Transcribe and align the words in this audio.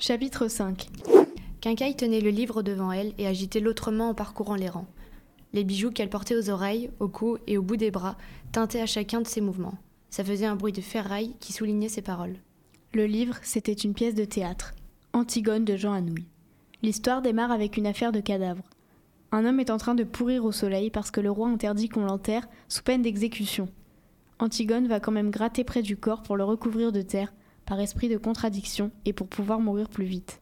Chapitre 0.00 0.46
5 0.46 0.86
Quincaille 1.60 1.96
tenait 1.96 2.20
le 2.20 2.30
livre 2.30 2.62
devant 2.62 2.92
elle 2.92 3.14
et 3.18 3.26
agitait 3.26 3.58
l'autre 3.58 3.90
main 3.90 4.10
en 4.10 4.14
parcourant 4.14 4.54
les 4.54 4.68
rangs. 4.68 4.86
Les 5.52 5.64
bijoux 5.64 5.90
qu'elle 5.90 6.08
portait 6.08 6.36
aux 6.36 6.50
oreilles, 6.50 6.92
au 7.00 7.08
cou 7.08 7.38
et 7.48 7.58
au 7.58 7.62
bout 7.62 7.76
des 7.76 7.90
bras 7.90 8.16
tintaient 8.52 8.80
à 8.80 8.86
chacun 8.86 9.20
de 9.20 9.26
ses 9.26 9.40
mouvements. 9.40 9.76
Ça 10.08 10.22
faisait 10.22 10.46
un 10.46 10.54
bruit 10.54 10.72
de 10.72 10.80
ferraille 10.80 11.34
qui 11.40 11.52
soulignait 11.52 11.88
ses 11.88 12.00
paroles. 12.00 12.36
Le 12.94 13.06
livre, 13.06 13.34
c'était 13.42 13.72
une 13.72 13.92
pièce 13.92 14.14
de 14.14 14.24
théâtre. 14.24 14.72
Antigone 15.12 15.64
de 15.64 15.74
Jean 15.74 15.94
Anouilh. 15.94 16.28
L'histoire 16.84 17.20
démarre 17.20 17.50
avec 17.50 17.76
une 17.76 17.88
affaire 17.88 18.12
de 18.12 18.20
cadavre. 18.20 18.62
Un 19.32 19.44
homme 19.44 19.58
est 19.58 19.70
en 19.70 19.78
train 19.78 19.96
de 19.96 20.04
pourrir 20.04 20.44
au 20.44 20.52
soleil 20.52 20.90
parce 20.90 21.10
que 21.10 21.20
le 21.20 21.30
roi 21.32 21.48
interdit 21.48 21.88
qu'on 21.88 22.04
l'enterre 22.04 22.46
sous 22.68 22.84
peine 22.84 23.02
d'exécution. 23.02 23.68
Antigone 24.38 24.86
va 24.86 25.00
quand 25.00 25.10
même 25.10 25.32
gratter 25.32 25.64
près 25.64 25.82
du 25.82 25.96
corps 25.96 26.22
pour 26.22 26.36
le 26.36 26.44
recouvrir 26.44 26.92
de 26.92 27.02
terre, 27.02 27.32
par 27.68 27.78
esprit 27.80 28.08
de 28.08 28.16
contradiction 28.16 28.90
et 29.04 29.12
pour 29.12 29.28
pouvoir 29.28 29.60
mourir 29.60 29.90
plus 29.90 30.06
vite. 30.06 30.40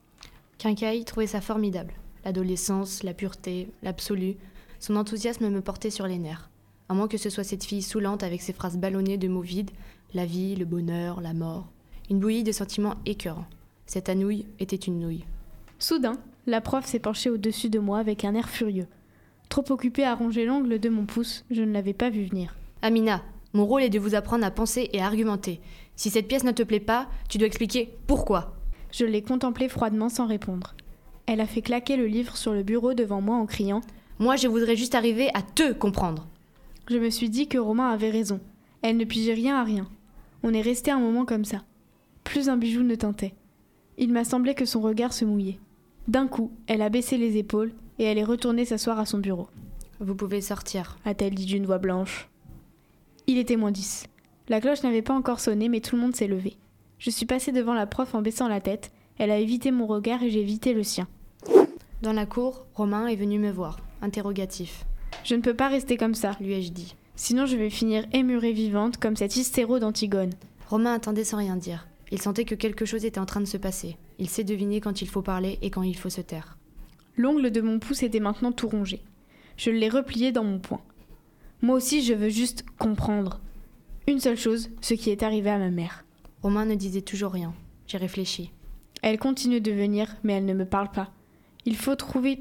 Quincaille 0.58 1.04
trouvait 1.04 1.26
ça 1.26 1.40
formidable. 1.40 1.92
L'adolescence, 2.24 3.02
la 3.02 3.14
pureté, 3.14 3.68
l'absolu. 3.82 4.36
Son 4.78 4.94
enthousiasme 4.94 5.50
me 5.50 5.60
portait 5.60 5.90
sur 5.90 6.06
les 6.06 6.18
nerfs. 6.18 6.48
À 6.88 6.94
moins 6.94 7.08
que 7.08 7.18
ce 7.18 7.28
soit 7.28 7.42
cette 7.42 7.64
fille 7.64 7.82
saoulante 7.82 8.22
avec 8.22 8.42
ses 8.42 8.52
phrases 8.52 8.78
ballonnées 8.78 9.18
de 9.18 9.26
mots 9.26 9.40
vides, 9.40 9.72
la 10.14 10.24
vie, 10.24 10.54
le 10.54 10.64
bonheur, 10.64 11.20
la 11.20 11.34
mort. 11.34 11.66
Une 12.10 12.20
bouillie 12.20 12.44
de 12.44 12.52
sentiments 12.52 12.94
écœurants. 13.06 13.48
Cette 13.86 14.08
anouille 14.08 14.46
était 14.60 14.76
une 14.76 15.00
nouille. 15.00 15.24
Soudain, 15.80 16.18
la 16.46 16.60
prof 16.60 16.86
s'est 16.86 17.00
penchée 17.00 17.28
au-dessus 17.28 17.70
de 17.70 17.80
moi 17.80 17.98
avec 17.98 18.24
un 18.24 18.36
air 18.36 18.48
furieux. 18.48 18.86
Trop 19.48 19.64
occupée 19.70 20.04
à 20.04 20.14
ronger 20.14 20.46
l'angle 20.46 20.78
de 20.78 20.88
mon 20.88 21.06
pouce, 21.06 21.44
je 21.50 21.62
ne 21.62 21.72
l'avais 21.72 21.92
pas 21.92 22.08
vu 22.08 22.24
venir. 22.24 22.54
Amina, 22.82 23.24
mon 23.52 23.64
rôle 23.66 23.82
est 23.82 23.90
de 23.90 23.98
vous 23.98 24.14
apprendre 24.14 24.44
à 24.44 24.50
penser 24.50 24.90
et 24.92 25.00
à 25.00 25.06
argumenter. 25.06 25.60
Si 25.94 26.10
cette 26.10 26.28
pièce 26.28 26.44
ne 26.44 26.52
te 26.52 26.62
plaît 26.62 26.80
pas, 26.80 27.08
tu 27.28 27.38
dois 27.38 27.46
expliquer 27.46 27.94
pourquoi. 28.06 28.54
Je 28.92 29.04
l'ai 29.04 29.22
contemplée 29.22 29.68
froidement 29.68 30.08
sans 30.08 30.26
répondre. 30.26 30.74
Elle 31.26 31.40
a 31.40 31.46
fait 31.46 31.62
claquer 31.62 31.96
le 31.96 32.06
livre 32.06 32.36
sur 32.36 32.52
le 32.52 32.62
bureau 32.62 32.94
devant 32.94 33.20
moi 33.20 33.36
en 33.36 33.46
criant 33.46 33.80
Moi, 34.18 34.36
je 34.36 34.48
voudrais 34.48 34.76
juste 34.76 34.94
arriver 34.94 35.28
à 35.34 35.42
te 35.42 35.72
comprendre. 35.72 36.26
Je 36.88 36.98
me 36.98 37.10
suis 37.10 37.30
dit 37.30 37.48
que 37.48 37.58
Romain 37.58 37.90
avait 37.90 38.10
raison. 38.10 38.40
Elle 38.82 38.96
ne 38.96 39.04
pigeait 39.04 39.34
rien 39.34 39.56
à 39.56 39.64
rien. 39.64 39.88
On 40.42 40.54
est 40.54 40.60
resté 40.60 40.90
un 40.90 41.00
moment 41.00 41.24
comme 41.24 41.44
ça. 41.44 41.64
Plus 42.22 42.48
un 42.48 42.56
bijou 42.56 42.82
ne 42.82 42.94
tintait. 42.94 43.34
Il 43.98 44.12
m'a 44.12 44.24
semblé 44.24 44.54
que 44.54 44.64
son 44.64 44.80
regard 44.80 45.12
se 45.12 45.24
mouillait. 45.24 45.58
D'un 46.06 46.28
coup, 46.28 46.52
elle 46.66 46.82
a 46.82 46.88
baissé 46.88 47.16
les 47.16 47.38
épaules 47.38 47.72
et 47.98 48.04
elle 48.04 48.18
est 48.18 48.24
retournée 48.24 48.64
s'asseoir 48.64 48.98
à 48.98 49.06
son 49.06 49.18
bureau. 49.18 49.48
Vous 49.98 50.14
pouvez 50.14 50.40
sortir, 50.40 50.98
a-t-elle 51.04 51.34
dit 51.34 51.46
d'une 51.46 51.66
voix 51.66 51.78
blanche. 51.78 52.28
Il 53.28 53.38
était 53.38 53.56
moins 53.56 53.72
dix. 53.72 54.04
La 54.48 54.60
cloche 54.60 54.84
n'avait 54.84 55.02
pas 55.02 55.14
encore 55.14 55.40
sonné, 55.40 55.68
mais 55.68 55.80
tout 55.80 55.96
le 55.96 56.02
monde 56.02 56.14
s'est 56.14 56.28
levé. 56.28 56.56
Je 56.98 57.10
suis 57.10 57.26
passée 57.26 57.50
devant 57.50 57.74
la 57.74 57.86
prof 57.86 58.14
en 58.14 58.22
baissant 58.22 58.46
la 58.46 58.60
tête. 58.60 58.92
Elle 59.18 59.32
a 59.32 59.38
évité 59.38 59.72
mon 59.72 59.86
regard 59.86 60.22
et 60.22 60.30
j'ai 60.30 60.40
évité 60.40 60.72
le 60.72 60.84
sien. 60.84 61.08
Dans 62.02 62.12
la 62.12 62.26
cour, 62.26 62.66
Romain 62.74 63.08
est 63.08 63.16
venu 63.16 63.38
me 63.38 63.50
voir, 63.50 63.80
interrogatif. 64.00 64.84
Je 65.24 65.34
ne 65.34 65.40
peux 65.40 65.54
pas 65.54 65.68
rester 65.68 65.96
comme 65.96 66.14
ça, 66.14 66.36
lui 66.40 66.52
ai-je 66.52 66.70
dit. 66.70 66.94
Sinon 67.16 67.46
je 67.46 67.56
vais 67.56 67.70
finir 67.70 68.04
émurée 68.12 68.52
vivante 68.52 68.98
comme 68.98 69.16
cette 69.16 69.34
hystéro 69.36 69.78
d'Antigone. 69.78 70.34
Romain 70.68 70.94
attendait 70.94 71.24
sans 71.24 71.38
rien 71.38 71.56
dire. 71.56 71.88
Il 72.12 72.22
sentait 72.22 72.44
que 72.44 72.54
quelque 72.54 72.84
chose 72.84 73.04
était 73.04 73.18
en 73.18 73.26
train 73.26 73.40
de 73.40 73.46
se 73.46 73.56
passer. 73.56 73.96
Il 74.18 74.28
sait 74.28 74.44
deviner 74.44 74.80
quand 74.80 75.02
il 75.02 75.08
faut 75.08 75.22
parler 75.22 75.58
et 75.62 75.70
quand 75.70 75.82
il 75.82 75.96
faut 75.96 76.10
se 76.10 76.20
taire. 76.20 76.58
L'ongle 77.16 77.50
de 77.50 77.60
mon 77.60 77.80
pouce 77.80 78.02
était 78.02 78.20
maintenant 78.20 78.52
tout 78.52 78.68
rongé. 78.68 79.02
Je 79.56 79.70
l'ai 79.70 79.88
replié 79.88 80.30
dans 80.30 80.44
mon 80.44 80.58
poing. 80.58 80.82
Moi 81.62 81.76
aussi, 81.76 82.02
je 82.02 82.14
veux 82.14 82.28
juste 82.28 82.64
comprendre. 82.78 83.40
Une 84.06 84.20
seule 84.20 84.36
chose, 84.36 84.70
ce 84.80 84.94
qui 84.94 85.10
est 85.10 85.22
arrivé 85.22 85.50
à 85.50 85.58
ma 85.58 85.70
mère. 85.70 86.04
Romain 86.42 86.64
ne 86.64 86.74
disait 86.74 87.02
toujours 87.02 87.32
rien. 87.32 87.54
J'ai 87.86 87.98
réfléchi. 87.98 88.52
Elle 89.02 89.18
continue 89.18 89.60
de 89.60 89.72
venir, 89.72 90.14
mais 90.22 90.34
elle 90.34 90.44
ne 90.44 90.54
me 90.54 90.66
parle 90.66 90.90
pas. 90.90 91.10
Il 91.64 91.76
faut 91.76 91.96
trouver. 91.96 92.40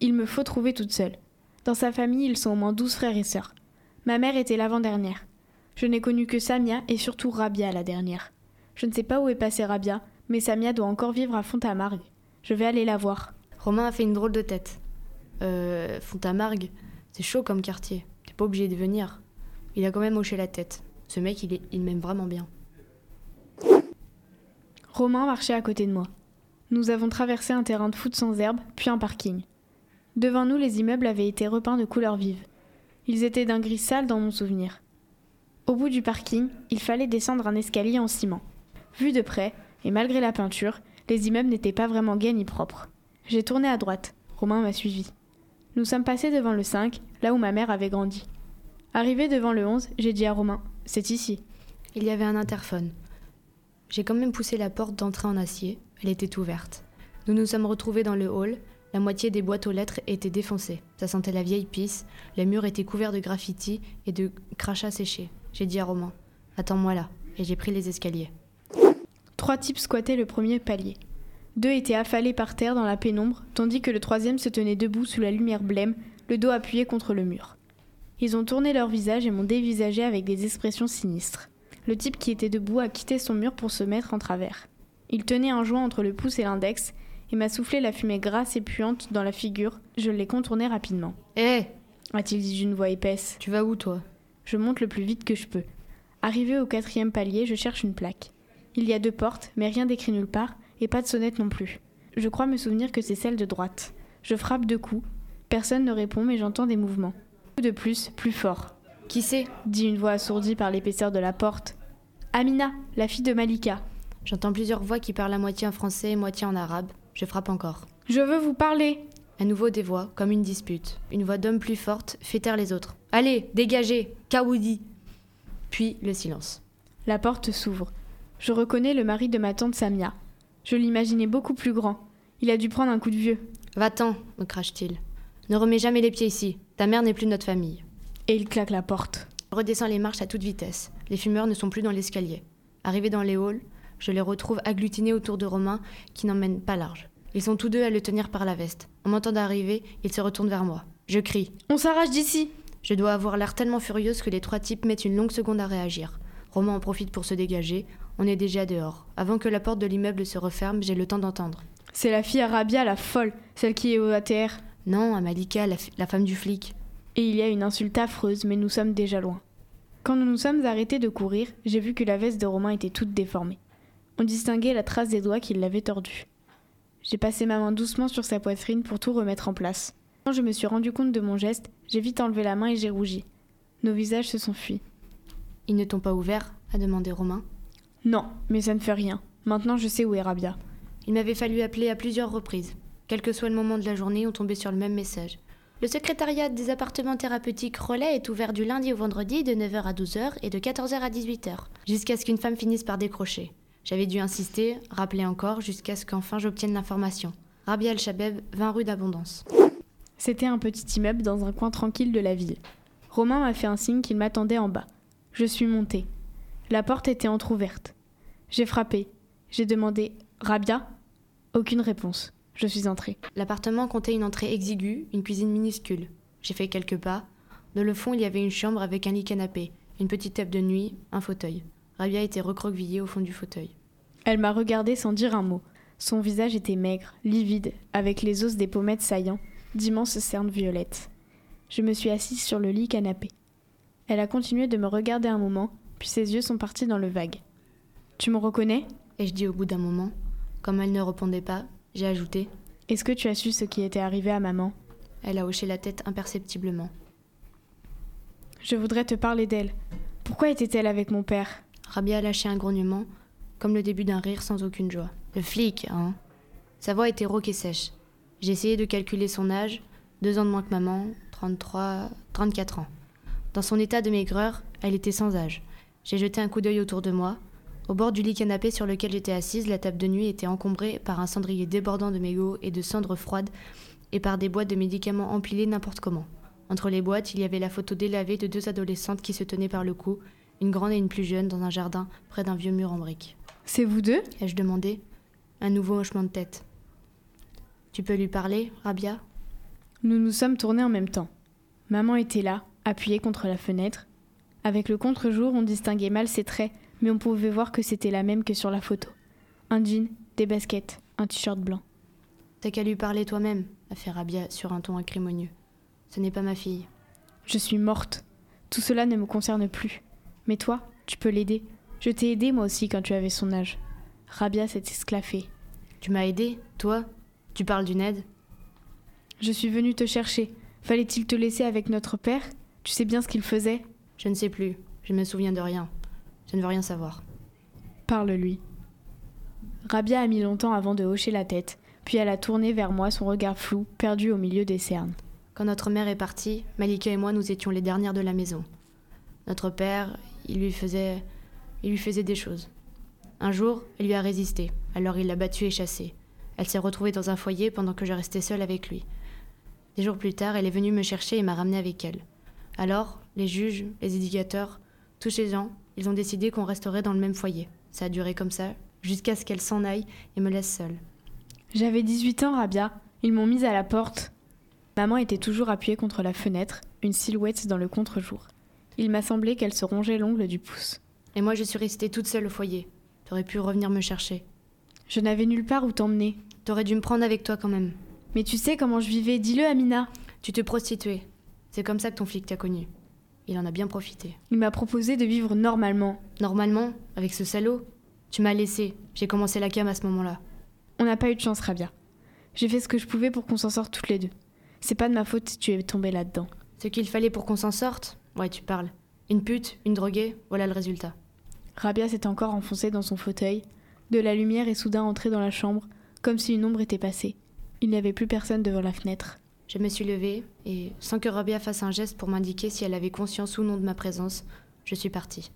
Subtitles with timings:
[0.00, 1.16] Il me faut trouver toute seule.
[1.64, 3.54] Dans sa famille, ils sont au moins douze frères et sœurs.
[4.04, 5.26] Ma mère était l'avant-dernière.
[5.74, 8.32] Je n'ai connu que Samia et surtout Rabia la dernière.
[8.74, 12.02] Je ne sais pas où est passée Rabia, mais Samia doit encore vivre à Fontamargue.
[12.42, 13.32] Je vais aller la voir.
[13.58, 14.80] Romain a fait une drôle de tête.
[15.42, 16.70] Euh, Fontamargue,
[17.12, 18.06] c'est chaud comme quartier.
[18.36, 19.20] Pas obligé de venir.
[19.74, 20.82] Il a quand même hoché la tête.
[21.08, 22.46] Ce mec, il, il m'aime vraiment bien.
[24.92, 26.06] Romain marchait à côté de moi.
[26.70, 29.42] Nous avons traversé un terrain de foot sans herbe, puis un parking.
[30.16, 32.44] Devant nous, les immeubles avaient été repeints de couleurs vives.
[33.06, 34.80] Ils étaient d'un gris sale dans mon souvenir.
[35.66, 38.40] Au bout du parking, il fallait descendre un escalier en ciment.
[38.98, 39.52] Vu de près,
[39.84, 42.88] et malgré la peinture, les immeubles n'étaient pas vraiment gais ni propres.
[43.26, 44.14] J'ai tourné à droite.
[44.36, 45.12] Romain m'a suivi.
[45.76, 48.26] Nous sommes passés devant le 5, là où ma mère avait grandi.
[48.94, 51.42] Arrivé devant le 11, j'ai dit à Romain C'est ici.
[51.94, 52.92] Il y avait un interphone.
[53.90, 55.78] J'ai quand même poussé la porte d'entrée en acier.
[56.02, 56.82] Elle était ouverte.
[57.28, 58.56] Nous nous sommes retrouvés dans le hall.
[58.94, 60.80] La moitié des boîtes aux lettres étaient défoncées.
[60.96, 62.06] Ça sentait la vieille pisse.
[62.38, 65.28] Les murs étaient couverts de graffitis et de crachats séchés.
[65.52, 66.14] J'ai dit à Romain
[66.56, 67.10] Attends-moi là.
[67.36, 68.30] Et j'ai pris les escaliers.
[69.36, 70.96] Trois types squattaient le premier palier.
[71.56, 75.06] Deux étaient affalés par terre dans la pénombre, tandis que le troisième se tenait debout
[75.06, 75.94] sous la lumière blême,
[76.28, 77.56] le dos appuyé contre le mur.
[78.20, 81.48] Ils ont tourné leur visage et m'ont dévisagé avec des expressions sinistres.
[81.86, 84.68] Le type qui était debout a quitté son mur pour se mettre en travers.
[85.08, 86.92] Il tenait un joint entre le pouce et l'index
[87.32, 89.80] et m'a soufflé la fumée grasse et puante dans la figure.
[89.96, 91.14] Je l'ai contourné rapidement.
[91.36, 91.66] Hé
[92.12, 93.36] a-t-il dit d'une voix épaisse.
[93.40, 94.02] Tu vas où, toi?
[94.44, 95.64] Je monte le plus vite que je peux.
[96.22, 98.30] Arrivé au quatrième palier, je cherche une plaque.
[98.74, 101.48] Il y a deux portes, mais rien d'écrit nulle part, et pas de sonnette non
[101.48, 101.80] plus.
[102.16, 103.94] Je crois me souvenir que c'est celle de droite.
[104.22, 105.06] Je frappe deux coups.
[105.48, 107.12] Personne ne répond, mais j'entends des mouvements.
[107.62, 108.74] De plus, plus fort.
[109.08, 109.46] Qui c'est?
[109.66, 111.76] Dit une voix assourdie par l'épaisseur de la porte.
[112.32, 113.80] Amina, la fille de Malika.
[114.24, 116.90] J'entends plusieurs voix qui parlent à moitié en français et moitié en arabe.
[117.14, 117.86] Je frappe encore.
[118.08, 118.98] Je veux vous parler.
[119.38, 120.98] À nouveau des voix, comme une dispute.
[121.12, 122.96] Une voix d'homme plus forte fait taire les autres.
[123.12, 124.80] Allez, dégagez Kawoudi
[125.70, 126.62] Puis le silence.
[127.06, 127.92] La porte s'ouvre.
[128.38, 130.14] Je reconnais le mari de ma tante Samia.
[130.66, 132.00] Je l'imaginais beaucoup plus grand.
[132.40, 133.38] Il a dû prendre un coup de vieux.
[133.76, 134.96] Va-t'en, me crache-t-il.
[135.48, 136.58] Ne remets jamais les pieds ici.
[136.76, 137.84] Ta mère n'est plus notre famille.
[138.26, 139.28] Et il claque la porte.
[139.52, 140.90] Je redescends les marches à toute vitesse.
[141.08, 142.42] Les fumeurs ne sont plus dans l'escalier.
[142.82, 143.60] Arrivé dans les halls,
[144.00, 145.78] je les retrouve agglutinés autour de Romain,
[146.14, 147.08] qui n'emmène pas large.
[147.34, 148.88] Ils sont tous deux à le tenir par la veste.
[149.04, 150.84] En m'entendant arriver, ils se retournent vers moi.
[151.06, 151.52] Je crie.
[151.70, 152.50] On s'arrache d'ici
[152.82, 155.68] Je dois avoir l'air tellement furieuse que les trois types mettent une longue seconde à
[155.68, 156.18] réagir.
[156.50, 157.86] Romain en profite pour se dégager.
[158.18, 159.06] On est déjà dehors.
[159.16, 161.62] Avant que la porte de l'immeuble se referme, j'ai le temps d'entendre.
[161.92, 164.60] C'est la fille Arabia, la folle, celle qui est au ATR.
[164.86, 166.74] Non, Amalika, la, la femme du flic.
[167.16, 169.40] Et il y a une insulte affreuse, mais nous sommes déjà loin.
[170.02, 172.90] Quand nous nous sommes arrêtés de courir, j'ai vu que la veste de Romain était
[172.90, 173.58] toute déformée.
[174.18, 176.26] On distinguait la trace des doigts qui l'avaient tordue.
[177.02, 179.94] J'ai passé ma main doucement sur sa poitrine pour tout remettre en place.
[180.24, 182.76] Quand je me suis rendu compte de mon geste, j'ai vite enlevé la main et
[182.76, 183.24] j'ai rougi.
[183.82, 184.80] Nos visages se sont fuis.
[185.68, 187.44] Ils ne t'ont pas ouvert a demandé Romain.
[188.06, 189.20] Non, mais ça ne fait rien.
[189.46, 190.56] Maintenant je sais où est Rabia.
[191.08, 192.76] Il m'avait fallu appeler à plusieurs reprises.
[193.08, 195.40] Quel que soit le moment de la journée, on tombait sur le même message.
[195.82, 199.92] Le secrétariat des appartements thérapeutiques Relais est ouvert du lundi au vendredi de 9h à
[199.92, 201.56] 12h et de 14h à 18h,
[201.86, 203.50] jusqu'à ce qu'une femme finisse par décrocher.
[203.82, 207.32] J'avais dû insister, rappeler encore, jusqu'à ce qu'enfin j'obtienne l'information.
[207.66, 209.44] Rabia El-Shabeb, 20 rue d'Abondance.
[210.16, 212.56] C'était un petit immeuble dans un coin tranquille de la ville.
[213.10, 214.86] Romain m'a fait un signe qu'il m'attendait en bas.
[215.32, 216.06] Je suis montée.
[216.70, 217.95] La porte était entr'ouverte.
[218.48, 219.08] J'ai frappé.
[219.50, 220.88] J'ai demandé Rabia
[221.54, 222.32] Aucune réponse.
[222.54, 223.18] Je suis entrée.
[223.34, 226.08] L'appartement comptait une entrée exiguë, une cuisine minuscule.
[226.42, 227.24] J'ai fait quelques pas.
[227.74, 230.50] Dans le fond, il y avait une chambre avec un lit canapé, une petite table
[230.50, 231.64] de nuit, un fauteuil.
[231.98, 233.70] Rabia était recroquevillée au fond du fauteuil.
[234.24, 235.60] Elle m'a regardée sans dire un mot.
[235.98, 239.40] Son visage était maigre, livide, avec les os des pommettes saillants,
[239.74, 241.10] d'immenses cernes violettes.
[241.68, 243.28] Je me suis assise sur le lit canapé.
[244.08, 247.08] Elle a continué de me regarder un moment, puis ses yeux sont partis dans le
[247.08, 247.40] vague.
[248.18, 248.86] Tu me reconnais?
[249.18, 250.10] Et je dis au bout d'un moment.
[250.62, 251.64] Comme elle ne répondait pas,
[251.94, 252.48] j'ai ajouté.
[252.88, 254.72] Est-ce que tu as su ce qui était arrivé à maman?
[255.22, 256.88] Elle a hoché la tête imperceptiblement.
[258.62, 259.72] Je voudrais te parler d'elle.
[260.24, 261.62] Pourquoi était-elle avec mon père?
[261.88, 263.04] Rabia a lâché un grognement,
[263.58, 265.10] comme le début d'un rire sans aucune joie.
[265.34, 266.14] Le flic, hein?
[266.80, 267.92] Sa voix était rauque et sèche.
[268.40, 269.82] J'ai essayé de calculer son âge,
[270.22, 272.86] deux ans de moins que maman, 33, 34 ans.
[273.52, 275.62] Dans son état de maigreur, elle était sans âge.
[276.04, 277.36] J'ai jeté un coup d'œil autour de moi.
[277.88, 281.00] Au bord du lit canapé sur lequel j'étais assise, la table de nuit était encombrée
[281.04, 283.50] par un cendrier débordant de mégots et de cendres froides
[284.10, 286.26] et par des boîtes de médicaments empilées n'importe comment.
[286.68, 289.68] Entre les boîtes, il y avait la photo délavée de deux adolescentes qui se tenaient
[289.68, 290.18] par le cou,
[290.60, 293.36] une grande et une plus jeune, dans un jardin près d'un vieux mur en briques.
[293.64, 294.20] C'est vous deux?
[294.40, 295.00] Ai-je demandé
[295.60, 296.64] Un nouveau hochement de tête.
[297.92, 299.20] Tu peux lui parler, Rabia?
[300.02, 301.28] Nous nous sommes tournés en même temps.
[301.88, 304.06] Maman était là, appuyée contre la fenêtre.
[304.66, 308.24] Avec le contre-jour, on distinguait mal ses traits, mais on pouvait voir que c'était la
[308.24, 309.08] même que sur la photo.
[309.70, 311.82] Un jean, des baskets, un t-shirt blanc.
[312.60, 315.50] T'as qu'à lui parler toi-même, a fait Rabia sur un ton acrimonieux.
[316.10, 316.88] Ce n'est pas ma fille.
[317.44, 318.24] Je suis morte.
[318.68, 320.02] Tout cela ne me concerne plus.
[320.48, 321.62] Mais toi, tu peux l'aider.
[322.00, 323.78] Je t'ai aidé moi aussi quand tu avais son âge.
[324.26, 325.48] Rabia s'est esclaffée.
[326.00, 327.04] Tu m'as aidé, toi?
[327.54, 328.24] Tu parles d'une aide?
[329.40, 330.52] Je suis venue te chercher.
[330.82, 332.42] Fallait-il te laisser avec notre père?
[332.82, 333.84] Tu sais bien ce qu'il faisait
[334.18, 334.76] Je ne sais plus.
[335.02, 335.88] Je me souviens de rien.
[336.50, 337.22] Je ne veux rien savoir.
[338.06, 338.60] Parle-lui.
[339.88, 343.10] Rabia a mis longtemps avant de hocher la tête, puis elle a tourné vers moi
[343.10, 345.14] son regard flou, perdu au milieu des cernes.
[345.54, 348.64] Quand notre mère est partie, Malika et moi nous étions les dernières de la maison.
[349.46, 350.16] Notre père,
[350.48, 351.22] il lui faisait
[351.82, 352.68] il lui faisait des choses.
[353.38, 356.14] Un jour, elle lui a résisté, alors il l'a battue et chassée.
[356.56, 359.04] Elle s'est retrouvée dans un foyer pendant que je restais seule avec lui.
[359.96, 362.20] Des jours plus tard, elle est venue me chercher et m'a ramenée avec elle.
[362.78, 364.80] Alors, les juges, les éducateurs,
[365.20, 367.68] tous ces gens, ils ont décidé qu'on resterait dans le même foyer.
[367.90, 370.06] Ça a duré comme ça, jusqu'à ce qu'elle s'en aille
[370.36, 370.96] et me laisse seule.
[371.74, 372.92] J'avais 18 ans, Rabia.
[373.22, 374.32] Ils m'ont mise à la porte.
[374.96, 378.48] Maman était toujours appuyée contre la fenêtre, une silhouette dans le contre-jour.
[378.98, 381.00] Il m'a semblé qu'elle se rongeait l'ongle du pouce.
[381.34, 382.88] Et moi, je suis restée toute seule au foyer.
[383.26, 384.44] T'aurais pu revenir me chercher.
[385.08, 386.36] Je n'avais nulle part où t'emmener.
[386.64, 387.92] T'aurais dû me prendre avec toi quand même.
[388.34, 390.08] Mais tu sais comment je vivais, dis-le, Amina.
[390.40, 391.22] Tu te prostituais.
[391.70, 392.86] C'est comme ça que ton flic t'a connu.
[393.48, 394.36] Il en a bien profité.
[394.50, 396.20] Il m'a proposé de vivre normalement.
[396.40, 397.86] Normalement Avec ce salaud
[398.30, 398.94] Tu m'as laissé.
[399.14, 400.40] J'ai commencé la cam à ce moment-là.
[400.98, 401.92] On n'a pas eu de chance, Rabia.
[402.54, 404.30] J'ai fait ce que je pouvais pour qu'on s'en sorte toutes les deux.
[404.80, 406.46] C'est pas de ma faute si tu es tombée là-dedans.
[406.78, 408.18] Ce qu'il fallait pour qu'on s'en sorte?
[408.36, 408.90] Ouais, tu parles.
[409.30, 411.14] Une pute, une droguée, voilà le résultat.
[411.76, 413.62] Rabia s'est encore enfoncée dans son fauteuil.
[414.10, 415.86] De la lumière est soudain entrée dans la chambre,
[416.22, 417.36] comme si une ombre était passée.
[417.80, 419.38] Il n'y avait plus personne devant la fenêtre.
[419.68, 422.94] Je me suis levée et, sans que Rabia fasse un geste pour m'indiquer si elle
[422.94, 424.44] avait conscience ou non de ma présence,
[424.84, 425.50] je suis partie.